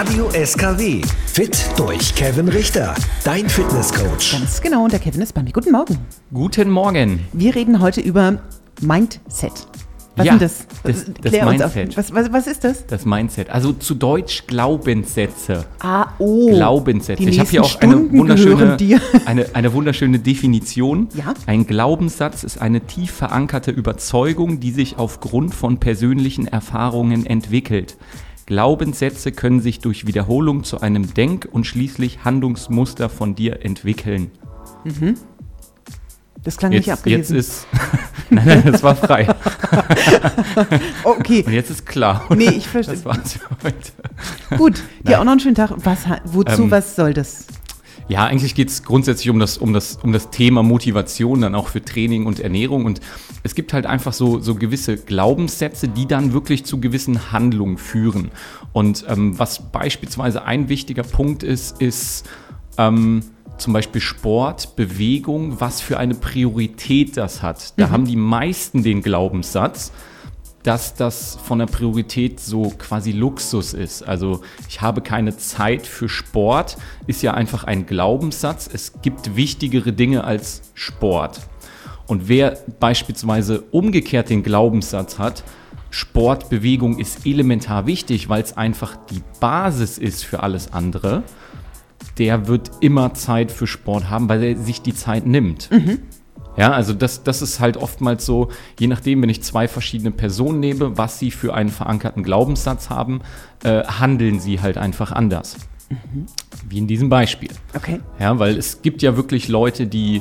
Radio 0.00 0.30
SKW. 0.30 1.02
Fit 1.26 1.58
durch 1.76 2.14
Kevin 2.14 2.48
Richter. 2.48 2.94
Dein 3.22 3.46
Fitnesscoach. 3.46 4.32
Ganz 4.32 4.58
genau, 4.62 4.84
und 4.84 4.92
der 4.94 4.98
Kevin 4.98 5.20
ist 5.20 5.34
bei 5.34 5.42
mir. 5.42 5.52
Guten 5.52 5.72
Morgen. 5.72 5.98
Guten 6.32 6.70
Morgen. 6.70 7.20
Wir 7.34 7.54
reden 7.54 7.80
heute 7.82 8.00
über 8.00 8.38
Mindset. 8.80 9.52
Was 10.16 10.24
Ja, 10.26 10.36
ist 10.36 10.40
das? 10.42 10.66
das- 10.84 11.04
das 11.20 11.32
Klär 11.32 11.46
uns 11.46 11.58
Mindset. 11.60 11.90
Auf, 11.90 11.96
was, 11.98 12.14
was, 12.14 12.32
was 12.32 12.46
ist 12.46 12.64
das? 12.64 12.86
Das 12.86 13.04
Mindset. 13.04 13.50
Also 13.50 13.74
zu 13.74 13.94
Deutsch 13.94 14.46
Glaubenssätze. 14.46 15.66
Ah, 15.80 16.06
oh. 16.18 16.48
Glaubenssätze. 16.48 17.22
Die 17.22 17.28
ich 17.28 17.38
habe 17.38 17.50
hier 17.50 17.62
auch 17.62 17.78
eine 17.82 18.10
wunderschöne, 18.10 18.78
eine, 19.26 19.46
eine 19.52 19.72
wunderschöne 19.74 20.18
Definition. 20.18 21.08
Ja. 21.14 21.34
Ein 21.46 21.66
Glaubenssatz 21.66 22.42
ist 22.42 22.58
eine 22.58 22.80
tief 22.86 23.10
verankerte 23.10 23.70
Überzeugung, 23.70 24.60
die 24.60 24.70
sich 24.70 24.96
aufgrund 24.98 25.54
von 25.54 25.76
persönlichen 25.78 26.46
Erfahrungen 26.46 27.26
entwickelt. 27.26 27.98
Glaubenssätze 28.50 29.30
können 29.30 29.60
sich 29.60 29.78
durch 29.78 30.08
Wiederholung 30.08 30.64
zu 30.64 30.80
einem 30.80 31.14
Denk- 31.14 31.48
und 31.52 31.68
schließlich 31.68 32.24
Handlungsmuster 32.24 33.08
von 33.08 33.36
dir 33.36 33.64
entwickeln. 33.64 34.32
Das 36.42 36.56
klang 36.56 36.72
nicht 36.72 36.86
Jetzt, 36.86 37.06
jetzt 37.06 37.30
abgelesen. 37.30 37.36
ist. 37.36 37.66
nein, 38.30 38.48
nein, 38.48 38.72
das 38.72 38.82
war 38.82 38.96
frei. 38.96 39.28
okay. 41.04 41.44
Und 41.46 41.52
jetzt 41.52 41.70
ist 41.70 41.86
klar. 41.86 42.26
Nee, 42.34 42.46
ich 42.48 42.66
verstehe. 42.66 42.96
Das 42.96 43.04
war's 43.04 43.34
für 43.34 43.48
heute. 43.62 44.58
Gut, 44.58 44.82
dir 45.06 45.20
auch 45.20 45.24
noch 45.24 45.30
einen 45.30 45.40
schönen 45.40 45.54
Tag. 45.54 45.70
Was, 45.84 46.00
wozu, 46.24 46.64
Ähm, 46.64 46.70
was 46.72 46.96
soll 46.96 47.14
das? 47.14 47.46
Ja, 48.10 48.24
eigentlich 48.24 48.56
geht 48.56 48.70
es 48.70 48.82
grundsätzlich 48.82 49.30
um 49.30 49.38
das, 49.38 49.56
um, 49.56 49.72
das, 49.72 50.00
um 50.02 50.12
das 50.12 50.30
Thema 50.30 50.64
Motivation, 50.64 51.42
dann 51.42 51.54
auch 51.54 51.68
für 51.68 51.80
Training 51.80 52.26
und 52.26 52.40
Ernährung. 52.40 52.84
Und 52.84 53.00
es 53.44 53.54
gibt 53.54 53.72
halt 53.72 53.86
einfach 53.86 54.12
so, 54.12 54.40
so 54.40 54.56
gewisse 54.56 54.96
Glaubenssätze, 54.96 55.86
die 55.86 56.06
dann 56.06 56.32
wirklich 56.32 56.64
zu 56.64 56.80
gewissen 56.80 57.30
Handlungen 57.30 57.78
führen. 57.78 58.32
Und 58.72 59.04
ähm, 59.06 59.38
was 59.38 59.70
beispielsweise 59.70 60.42
ein 60.42 60.68
wichtiger 60.68 61.04
Punkt 61.04 61.44
ist, 61.44 61.80
ist 61.80 62.28
ähm, 62.78 63.22
zum 63.58 63.74
Beispiel 63.74 64.00
Sport, 64.00 64.74
Bewegung, 64.74 65.60
was 65.60 65.80
für 65.80 65.96
eine 65.96 66.14
Priorität 66.14 67.16
das 67.16 67.42
hat. 67.42 67.78
Da 67.78 67.90
haben 67.90 68.06
die 68.06 68.16
meisten 68.16 68.82
den 68.82 69.02
Glaubenssatz, 69.02 69.92
dass 70.62 70.94
das 70.94 71.38
von 71.42 71.58
der 71.58 71.66
Priorität 71.66 72.40
so 72.40 72.72
quasi 72.78 73.12
Luxus 73.12 73.72
ist. 73.72 74.02
Also 74.02 74.42
ich 74.68 74.80
habe 74.80 75.00
keine 75.00 75.36
Zeit 75.36 75.86
für 75.86 76.08
Sport, 76.08 76.76
ist 77.06 77.22
ja 77.22 77.34
einfach 77.34 77.64
ein 77.64 77.86
Glaubenssatz. 77.86 78.68
Es 78.72 79.00
gibt 79.00 79.36
wichtigere 79.36 79.92
Dinge 79.92 80.24
als 80.24 80.62
Sport. 80.74 81.40
Und 82.06 82.28
wer 82.28 82.58
beispielsweise 82.78 83.62
umgekehrt 83.70 84.30
den 84.30 84.42
Glaubenssatz 84.42 85.18
hat, 85.18 85.44
Sport, 85.90 86.50
Bewegung 86.50 86.98
ist 86.98 87.26
elementar 87.26 87.86
wichtig, 87.86 88.28
weil 88.28 88.42
es 88.42 88.56
einfach 88.56 88.96
die 89.10 89.22
Basis 89.40 89.98
ist 89.98 90.24
für 90.24 90.42
alles 90.42 90.72
andere, 90.72 91.22
der 92.18 92.48
wird 92.48 92.70
immer 92.80 93.14
Zeit 93.14 93.50
für 93.50 93.66
Sport 93.66 94.10
haben, 94.10 94.28
weil 94.28 94.42
er 94.42 94.56
sich 94.56 94.82
die 94.82 94.94
Zeit 94.94 95.26
nimmt. 95.26 95.68
Ja, 96.60 96.72
also 96.72 96.92
das, 96.92 97.22
das 97.22 97.40
ist 97.40 97.58
halt 97.58 97.78
oftmals 97.78 98.26
so, 98.26 98.50
je 98.78 98.86
nachdem, 98.86 99.22
wenn 99.22 99.30
ich 99.30 99.42
zwei 99.42 99.66
verschiedene 99.66 100.10
Personen 100.10 100.60
nehme, 100.60 100.98
was 100.98 101.18
sie 101.18 101.30
für 101.30 101.54
einen 101.54 101.70
verankerten 101.70 102.22
Glaubenssatz 102.22 102.90
haben, 102.90 103.22
äh, 103.64 103.82
handeln 103.84 104.40
sie 104.40 104.60
halt 104.60 104.76
einfach 104.76 105.10
anders. 105.10 105.56
Wie 106.68 106.76
in 106.76 106.86
diesem 106.86 107.08
Beispiel. 107.08 107.48
Okay. 107.74 108.00
Ja, 108.18 108.38
weil 108.38 108.58
es 108.58 108.82
gibt 108.82 109.00
ja 109.00 109.16
wirklich 109.16 109.48
Leute, 109.48 109.86
die, 109.86 110.20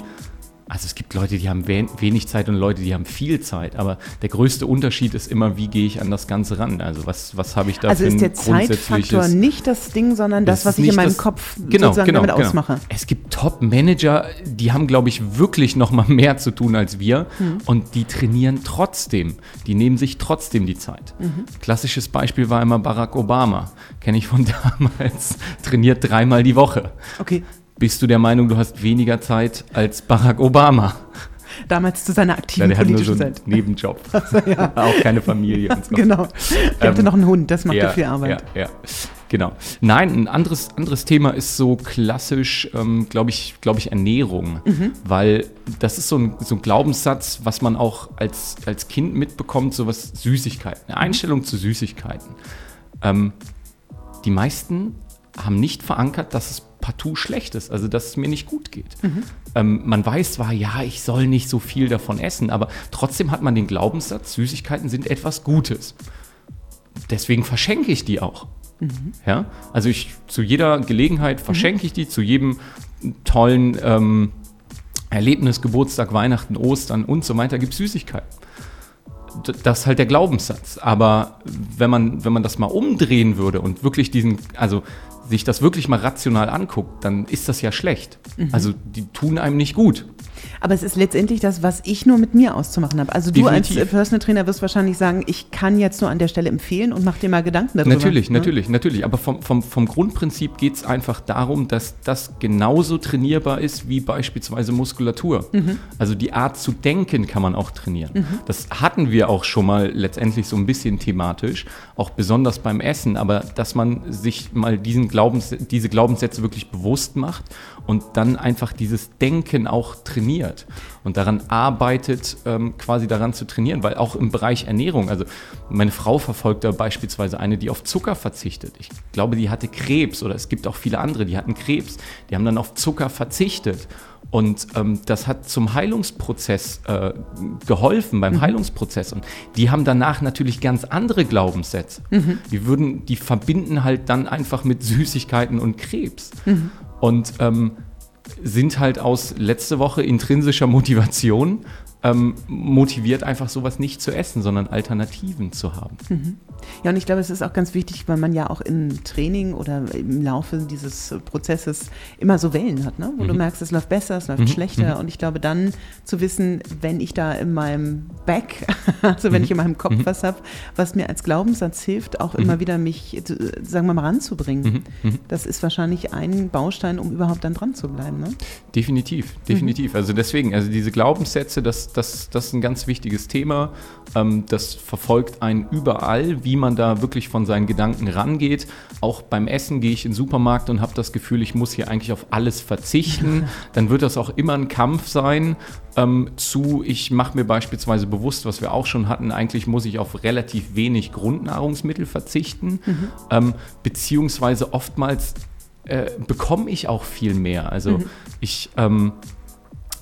also 0.70 0.86
es 0.86 0.96
gibt 0.96 1.14
Leute, 1.14 1.38
die 1.38 1.50
haben 1.50 1.68
we 1.68 1.86
wenig 2.00 2.28
Zeit 2.28 2.48
und 2.48 2.56
Leute, 2.56 2.82
die 2.82 2.94
haben 2.94 3.06
viel 3.06 3.40
Zeit. 3.42 3.76
Aber 3.76 3.98
der 4.22 4.30
größte 4.30 4.66
Unterschied 4.66 5.14
ist 5.16 5.30
immer, 5.32 5.58
wie 5.58 5.68
gehe 5.68 5.86
ich 5.86 6.02
an 6.02 6.10
das 6.12 6.28
Ganze 6.28 6.60
ran? 6.60 6.80
Also 6.80 7.06
was, 7.06 7.36
was 7.36 7.56
habe 7.56 7.70
ich 7.72 7.80
da 7.80 7.90
Also 7.90 8.04
für 8.04 8.08
ist 8.08 8.14
ein 8.14 8.20
der 8.20 8.34
Zeitfaktor 8.36 9.28
nicht 9.28 9.68
das 9.68 9.90
Ding, 9.90 10.16
sondern 10.16 10.46
das, 10.46 10.60
Es 10.60 10.66
was 10.66 10.78
ist 10.78 10.84
ich 10.84 10.90
in 10.92 10.96
meinem 10.96 11.08
das- 11.10 11.18
Kopf 11.18 11.56
genau, 11.70 11.88
sozusagen 11.88 12.06
genau, 12.08 12.22
damit 12.22 12.36
genau. 12.36 12.48
ausmache. 12.48 12.80
Es 12.90 13.08
gibt 13.08 13.34
Top-Manager, 13.34 14.26
die 14.46 14.72
haben, 14.72 14.88
glaube 14.88 15.10
ich, 15.10 15.38
wirklich 15.38 15.76
noch 15.76 15.92
mal 15.92 16.06
mehr 16.08 16.38
zu 16.38 16.52
tun 16.52 16.76
als 16.76 17.00
wir 17.00 17.26
Hm. 17.40 17.58
und 17.66 17.96
die 17.96 18.06
trainieren 18.06 18.62
trotzdem. 18.64 19.36
Die 19.68 19.76
nehmen 19.76 19.98
sich 19.98 20.18
trotzdem 20.18 20.66
die 20.66 20.78
Zeit. 20.78 21.14
Mhm. 21.20 21.46
Klassisches 21.62 22.08
Beispiel 22.08 22.50
war 22.50 22.62
immer 22.62 22.80
Barack 22.80 23.16
Obama. 23.16 23.72
Kenne 24.02 24.18
ich 24.18 24.28
von 24.28 24.46
damals. 24.80 25.38
Trainiert 25.64 26.08
dreimal 26.10 26.44
die 26.44 26.56
Woche. 26.56 26.92
Okay. 27.20 27.44
Bist 27.80 28.02
du 28.02 28.08
der 28.08 28.20
Meinung, 28.20 28.50
du 28.50 28.58
hast 28.58 28.84
weniger 28.84 29.22
Zeit 29.22 29.64
als 29.74 30.02
Barack 30.02 30.42
Obama? 30.42 30.96
Damals 31.70 32.04
zu 32.04 32.12
seiner 32.12 32.34
Ja, 32.34 32.40
aktiven 32.40 32.70
der 32.70 32.78
hat 32.78 32.88
nur 32.88 32.98
so 33.00 33.16
politischen 33.16 33.24
einen 33.26 33.36
Zeit. 33.36 33.48
Nebenjob. 33.48 34.00
Auch 34.76 35.00
keine 35.02 35.22
Familie 35.22 35.74
und 35.74 35.86
so. 35.86 35.96
Genau. 35.96 36.28
Der 36.82 36.90
hatte 36.90 37.00
Ähm, 37.00 37.06
noch 37.06 37.14
einen 37.14 37.26
Hund, 37.26 37.50
das 37.50 37.64
macht 37.64 37.78
ja, 37.78 37.86
ja, 37.86 37.90
viel 37.92 38.04
Arbeit. 38.04 38.44
Ja, 38.54 38.62
ja, 38.64 38.70
genau. 39.30 39.54
Nein, 39.80 40.14
ein 40.14 40.28
anderes, 40.28 40.70
anderes 40.76 41.06
Thema 41.06 41.32
ist 41.32 41.56
so 41.56 41.78
klassisch, 41.78 42.70
ähm, 42.74 43.08
glaube 43.10 43.30
ich, 43.30 43.56
glaube 43.62 43.80
ich, 43.80 43.92
Ernährung. 43.92 44.60
Mhm. 44.66 44.92
Weil 45.06 45.46
das 45.80 45.98
ist 45.98 46.10
so 46.10 46.18
ein, 46.18 46.36
so 46.40 46.56
ein 46.56 46.62
Glaubenssatz, 46.62 47.40
was 47.46 47.62
man 47.62 47.78
auch 47.78 48.10
als, 48.18 48.58
als 48.66 48.90
Kind 48.90 49.16
mitbekommt, 49.16 49.74
so 49.74 49.88
was 49.88 50.12
Süßigkeiten, 50.22 50.82
eine 50.88 50.98
Einstellung 50.98 51.46
zu 51.46 51.56
Süßigkeiten. 51.56 52.36
Ähm, 53.02 53.32
die 54.26 54.32
meisten 54.32 54.96
haben 55.38 55.60
nicht 55.62 55.82
verankert, 55.84 56.34
dass 56.34 56.52
es 56.52 56.69
partout 56.90 57.16
schlecht 57.16 57.54
ist, 57.54 57.70
also 57.70 57.88
dass 57.88 58.08
es 58.08 58.18
mir 58.18 58.28
nicht 58.28 58.48
gut 58.48 58.72
geht. 58.72 58.98
Ähm, 59.54 59.84
man 59.86 60.04
weiß 60.04 60.34
zwar, 60.34 60.52
ja, 60.52 60.82
ich 60.82 61.04
soll 61.04 61.28
nicht 61.28 61.48
so 61.48 61.60
viel 61.60 61.88
davon 61.88 62.20
essen, 62.20 62.50
aber 62.50 62.68
trotzdem 62.90 63.30
hat 63.30 63.44
man 63.44 63.54
den 63.54 63.68
Glaubenssatz, 63.68 64.34
Süßigkeiten 64.34 64.90
sind 64.90 65.06
etwas 65.06 65.44
Gutes. 65.44 65.94
Deswegen 67.12 67.44
verschenke 67.44 67.92
ich 67.92 68.06
die 68.06 68.22
auch. 68.22 68.48
Ja, 69.28 69.46
also 69.72 69.90
ich 69.90 70.16
zu 70.28 70.42
jeder 70.42 70.80
Gelegenheit 70.80 71.42
verschenke 71.42 71.86
ich 71.86 71.94
die, 71.94 72.08
zu 72.08 72.22
jedem 72.22 72.60
tollen 73.24 73.78
ähm, 73.84 74.32
Erlebnis, 75.12 75.62
Geburtstag, 75.62 76.12
Weihnachten, 76.12 76.58
Ostern 76.58 77.06
und 77.06 77.24
so 77.24 77.38
weiter 77.38 77.60
gibt 77.60 77.74
es 77.74 77.78
Süßigkeiten. 77.78 78.30
Das 79.64 79.82
ist 79.82 79.86
halt 79.86 80.00
der 80.00 80.06
Glaubenssatz. 80.08 80.80
Aber 80.80 81.40
wenn 81.46 81.90
man, 81.90 82.24
wenn 82.24 82.34
man 82.34 82.42
das 82.42 82.58
mal 82.58 82.68
umdrehen 82.68 83.38
würde 83.38 83.62
und 83.62 83.84
wirklich 83.84 84.10
diesen, 84.12 84.40
also 84.56 84.82
sich 85.30 85.44
das 85.44 85.62
wirklich 85.62 85.88
mal 85.88 86.00
rational 86.00 86.50
anguckt, 86.50 87.06
dann 87.06 87.26
ist 87.26 87.48
das 87.48 87.62
ja 87.62 87.72
schlecht. 87.72 88.20
Also 88.52 88.74
die 88.74 89.06
tun 89.08 89.38
einem 89.38 89.58
nicht 89.58 89.76
gut. 89.76 90.06
Aber 90.62 90.74
es 90.74 90.84
ist 90.84 90.96
letztendlich 90.96 91.40
das, 91.40 91.64
was 91.64 91.82
ich 91.86 92.06
nur 92.06 92.18
mit 92.18 92.36
mir 92.36 92.56
auszumachen 92.56 93.00
habe. 93.00 93.14
Also 93.14 93.32
du 93.32 93.48
als 93.48 93.68
Definitiv. 93.68 93.92
Personal 93.92 94.20
Trainer 94.20 94.48
wirst 94.48 94.62
wahrscheinlich 94.62 94.98
sagen, 94.98 95.24
ich 95.28 95.52
kann 95.52 95.80
jetzt 95.80 96.02
nur 96.02 96.10
an 96.10 96.20
der 96.20 96.28
Stelle 96.28 96.50
empfehlen 96.50 96.94
und 96.94 97.04
mach 97.04 97.18
dir 97.18 97.30
mal 97.30 97.44
Gedanken 97.44 97.78
darüber. 97.78 97.96
Natürlich, 97.96 98.30
ne? 98.30 98.38
natürlich, 98.38 98.70
natürlich. 98.70 99.06
Aber 99.06 99.18
vom, 99.18 99.42
vom, 99.42 99.62
vom 99.62 99.86
Grundprinzip 99.86 100.58
geht 100.58 100.76
es 100.76 100.84
einfach 100.84 101.20
darum, 101.20 101.68
dass 101.68 101.96
das 102.04 102.34
genauso 102.40 102.98
trainierbar 102.98 103.62
ist 103.62 103.90
wie 103.90 104.00
beispielsweise 104.00 104.72
Muskulatur. 104.72 105.50
Mhm. 105.52 105.80
Also 105.98 106.16
die 106.16 106.34
Art 106.34 106.58
zu 106.58 106.72
denken 106.72 107.28
kann 107.28 107.42
man 107.42 107.56
auch 107.56 107.72
trainieren. 107.72 108.26
Das 108.46 108.68
hatten 108.70 109.12
wir 109.12 109.30
auch 109.30 109.44
schon 109.44 109.66
mal 109.66 109.92
letztendlich 109.94 110.48
so 110.48 110.56
ein 110.56 110.66
bisschen 110.66 111.00
thematisch, 111.00 111.66
auch 111.96 112.12
besonders 112.12 112.60
beim 112.60 112.82
Essen, 112.82 113.18
aber 113.18 113.44
dass 113.56 113.76
man 113.76 114.12
sich 114.12 114.54
mal 114.54 114.78
diesen 114.78 115.08
Glaubens, 115.08 115.56
diese 115.70 115.90
Glaubenssätze 115.90 116.42
wirklich 116.42 116.70
bewusst 116.70 117.16
macht 117.16 117.46
und 117.86 118.04
dann 118.14 118.36
einfach 118.36 118.74
dieses 118.74 119.10
Denken 119.18 119.68
auch 119.68 119.96
trainiert 120.04 120.29
und 121.04 121.18
daran 121.18 121.42
arbeitet, 121.48 122.38
ähm, 122.46 122.78
quasi 122.78 123.08
daran 123.08 123.34
zu 123.34 123.46
trainieren, 123.46 123.84
weil 123.84 123.96
auch 123.96 124.16
im 124.16 124.32
Bereich 124.32 124.66
Ernährung, 124.68 125.10
also 125.10 125.26
meine 125.70 125.92
Frau 125.92 126.18
verfolgt 126.18 126.64
da 126.64 126.72
beispielsweise 126.72 127.40
eine, 127.40 127.58
die 127.58 127.70
auf 127.70 127.84
Zucker 127.84 128.16
verzichtet. 128.16 128.74
Ich 128.80 128.90
glaube, 129.12 129.36
die 129.36 129.50
hatte 129.50 129.68
Krebs 129.68 130.24
oder 130.24 130.36
es 130.36 130.50
gibt 130.50 130.68
auch 130.68 130.76
viele 130.76 131.00
andere, 131.00 131.26
die 131.26 131.38
hatten 131.38 131.54
Krebs, 131.54 131.98
die 132.30 132.36
haben 132.36 132.46
dann 132.46 132.58
auf 132.58 132.74
Zucker 132.76 133.10
verzichtet. 133.10 133.88
Und 134.32 134.68
ähm, 134.76 135.00
das 135.06 135.26
hat 135.26 135.50
zum 135.50 135.74
Heilungsprozess 135.74 136.82
äh, 136.86 137.14
geholfen, 137.66 138.22
beim 138.22 138.42
Heilungsprozess. 138.42 139.12
Und 139.12 139.26
die 139.56 139.72
haben 139.72 139.86
danach 139.86 140.22
natürlich 140.22 140.62
ganz 140.62 140.84
andere 140.84 141.26
Glaubenssätze. 141.26 142.04
Die 142.52 142.66
würden, 142.66 143.06
die 143.06 143.16
verbinden 143.16 143.84
halt 143.84 144.08
dann 144.10 144.28
einfach 144.28 144.64
mit 144.64 144.84
Süßigkeiten 144.84 145.60
und 145.60 145.78
Krebs. 145.78 146.30
Und 147.00 147.34
ähm, 147.40 147.72
sind 148.44 148.80
halt 148.80 149.00
aus 149.00 149.36
letzte 149.38 149.80
Woche 149.80 150.04
intrinsischer 150.04 150.68
Motivation 150.68 151.66
ähm, 152.02 152.36
motiviert, 152.48 153.24
einfach 153.24 153.50
sowas 153.50 153.80
nicht 153.80 154.02
zu 154.02 154.12
essen, 154.16 154.42
sondern 154.42 154.68
Alternativen 154.68 155.52
zu 155.52 155.76
haben. 155.76 155.98
Ja, 156.84 156.92
und 156.92 156.98
ich 156.98 157.06
glaube, 157.06 157.22
es 157.22 157.30
ist 157.30 157.42
auch 157.42 157.54
ganz 157.54 157.74
wichtig, 157.74 158.08
weil 158.08 158.18
man 158.18 158.34
ja 158.34 158.50
auch 158.50 158.62
im 158.62 159.04
Training 159.04 159.54
oder 159.54 159.84
im 159.94 160.22
Laufe 160.22 160.58
dieses 160.70 161.16
Prozesses 161.26 161.90
immer 162.18 162.38
so 162.38 162.54
Wellen 162.54 162.86
hat, 162.86 163.00
ne? 163.00 163.12
wo 163.18 163.26
du 163.26 163.34
merkst, 163.34 163.62
es 163.62 163.72
läuft 163.72 163.90
besser, 163.90 164.18
es 164.18 164.28
läuft 164.28 164.50
schlechter. 164.50 165.00
Und 165.00 165.08
ich 165.08 165.18
glaube, 165.18 165.40
dann 165.40 165.74
zu 166.04 166.22
wissen, 166.22 166.62
wenn 166.82 167.00
ich 167.02 167.14
da 167.14 167.34
in 167.34 167.54
meinem 167.54 168.10
Back, 168.26 168.68
also 169.02 169.32
wenn 169.32 169.44
ich 169.44 169.52
in 169.52 169.58
meinem 169.58 169.78
Kopf 169.78 169.96
was 170.04 170.24
habe, 170.24 170.38
was 170.76 170.96
mir 170.96 171.10
als 171.10 171.24
Glaubenssatz 171.24 171.82
hilft, 171.82 172.20
auch 172.22 172.36
immer 172.36 172.60
wieder 172.60 172.78
mich, 172.78 173.18
äh, 173.18 173.22
sagen 173.64 173.88
wir 173.88 173.94
mal, 173.94 174.06
ranzubringen. 174.06 174.84
Das 175.28 175.46
ist 175.46 175.62
wahrscheinlich 175.64 176.14
ein 176.14 176.50
Baustein, 176.50 177.00
um 177.00 177.12
überhaupt 177.12 177.44
dann 177.44 177.54
dran 177.54 177.74
zu 177.76 177.90
bleiben. 177.90 178.20
Ne? 178.20 178.30
Definitiv, 178.76 179.36
definitiv. 179.48 179.96
Also 179.96 180.14
deswegen, 180.14 180.54
also 180.54 180.70
diese 180.70 180.92
Glaubenssätze, 180.92 181.62
das, 181.62 181.89
das, 181.94 182.10
das, 182.12 182.30
das 182.30 182.48
ist 182.48 182.54
ein 182.54 182.62
ganz 182.62 182.88
wichtiges 182.88 183.28
Thema. 183.28 183.72
Ähm, 184.16 184.46
das 184.48 184.74
verfolgt 184.76 185.42
einen 185.42 185.68
überall, 185.72 186.44
wie 186.44 186.56
man 186.56 186.76
da 186.76 187.02
wirklich 187.02 187.30
von 187.30 187.46
seinen 187.46 187.68
Gedanken 187.68 188.08
rangeht. 188.08 188.68
Auch 189.02 189.22
beim 189.22 189.48
Essen 189.48 189.82
gehe 189.82 189.92
ich 189.92 190.06
in 190.06 190.12
den 190.12 190.16
Supermarkt 190.16 190.70
und 190.70 190.82
habe 190.82 190.94
das 190.96 191.12
Gefühl, 191.12 191.42
ich 191.42 191.56
muss 191.56 191.74
hier 191.74 191.88
eigentlich 191.90 192.12
auf 192.12 192.28
alles 192.32 192.62
verzichten. 192.62 193.48
Dann 193.74 193.90
wird 193.90 194.02
das 194.02 194.18
auch 194.18 194.30
immer 194.36 194.54
ein 194.54 194.68
Kampf 194.68 195.08
sein. 195.08 195.56
Ähm, 195.96 196.32
zu, 196.36 196.84
ich 196.86 197.12
mache 197.12 197.36
mir 197.36 197.44
beispielsweise 197.46 198.08
bewusst, 198.08 198.46
was 198.46 198.62
wir 198.62 198.74
auch 198.74 198.86
schon 198.86 199.08
hatten, 199.10 199.32
eigentlich 199.32 199.68
muss 199.68 199.86
ich 199.86 200.00
auf 200.00 200.24
relativ 200.24 200.76
wenig 200.76 201.12
Grundnahrungsmittel 201.12 202.06
verzichten, 202.06 202.80
mhm. 202.86 203.08
ähm, 203.32 203.54
beziehungsweise 203.84 204.74
oftmals 204.74 205.34
äh, 205.86 206.12
bekomme 206.26 206.70
ich 206.70 206.88
auch 206.88 207.04
viel 207.04 207.34
mehr. 207.34 207.72
Also 207.72 207.98
mhm. 207.98 208.06
ich 208.40 208.70
ähm, 208.78 209.14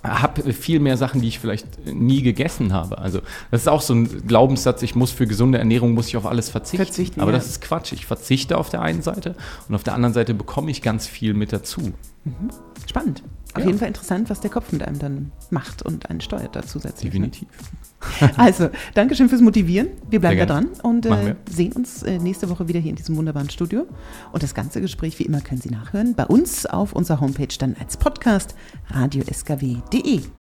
habe 0.08 0.54
viel 0.54 0.80
mehr 0.80 0.98
Sachen, 0.98 1.22
die 1.22 1.28
ich 1.28 1.40
vielleicht 1.40 1.86
nie 1.86 2.22
gegessen 2.22 2.74
habe. 2.74 2.98
Also 2.98 3.22
das 3.52 3.62
ist 3.62 3.68
auch 3.68 3.82
so 3.82 3.94
ein 3.94 4.28
Glaubenssatz, 4.28 4.82
ich 4.82 4.96
muss 4.96 5.12
für 5.12 5.28
gesunde 5.28 5.58
Ernährung 5.58 5.94
muss 5.94 6.08
ich 6.08 6.18
auf 6.18 6.26
alles 6.26 6.50
verzichten. 6.50 6.86
verzichten 6.86 7.22
Aber 7.22 7.32
ja. 7.32 7.38
das 7.38 7.48
ist 7.48 7.62
Quatsch. 7.62 7.94
Ich 7.94 8.06
verzichte 8.06 8.58
auf 8.58 8.70
der 8.70 8.82
einen 8.82 9.02
Seite 9.02 9.36
und 9.68 9.76
auf 9.76 9.84
der 9.84 9.94
anderen 9.94 10.14
Seite 10.14 10.34
bekomme 10.34 10.72
ich 10.72 10.82
ganz 10.82 11.08
viel 11.08 11.34
mit 11.34 11.54
dazu. 11.54 11.94
Mhm. 12.24 12.50
Spannend. 12.88 13.24
Auf 13.54 13.62
ja. 13.62 13.68
jeden 13.68 13.80
Fall 13.80 13.88
interessant, 13.88 14.30
was 14.30 14.40
der 14.42 14.52
Kopf 14.52 14.72
mit 14.72 14.84
einem 14.84 15.00
dann 15.00 15.32
macht 15.50 15.82
und 15.82 16.10
einen 16.10 16.22
steuert 16.22 16.56
da 16.56 16.64
zusätzlich. 16.64 17.14
Ne? 17.14 17.28
Definitiv. 17.30 17.48
also, 18.38 18.70
danke 18.94 19.16
schön 19.16 19.30
fürs 19.30 19.42
Motivieren. 19.42 19.88
Wir 20.10 20.20
bleiben 20.20 20.40
da 20.40 20.46
dran 20.46 20.68
und 20.84 21.06
äh, 21.06 21.36
sehen 21.50 21.72
uns 21.74 22.04
äh, 22.04 22.20
nächste 22.20 22.50
Woche 22.50 22.68
wieder 22.68 22.80
hier 22.80 22.92
in 22.92 22.96
diesem 22.96 23.16
wunderbaren 23.16 23.50
Studio. 23.50 23.88
Und 24.32 24.44
das 24.44 24.54
ganze 24.54 24.82
Gespräch, 24.82 25.18
wie 25.20 25.24
immer, 25.24 25.42
können 25.42 25.62
Sie 25.62 25.70
nachhören 25.70 26.14
bei 26.14 26.26
uns 26.26 26.66
auf 26.66 26.94
unserer 26.94 27.20
Homepage 27.22 27.48
dann 27.58 27.76
als 27.80 27.98
Podcast 27.98 28.56
radioskw.de. 28.90 30.22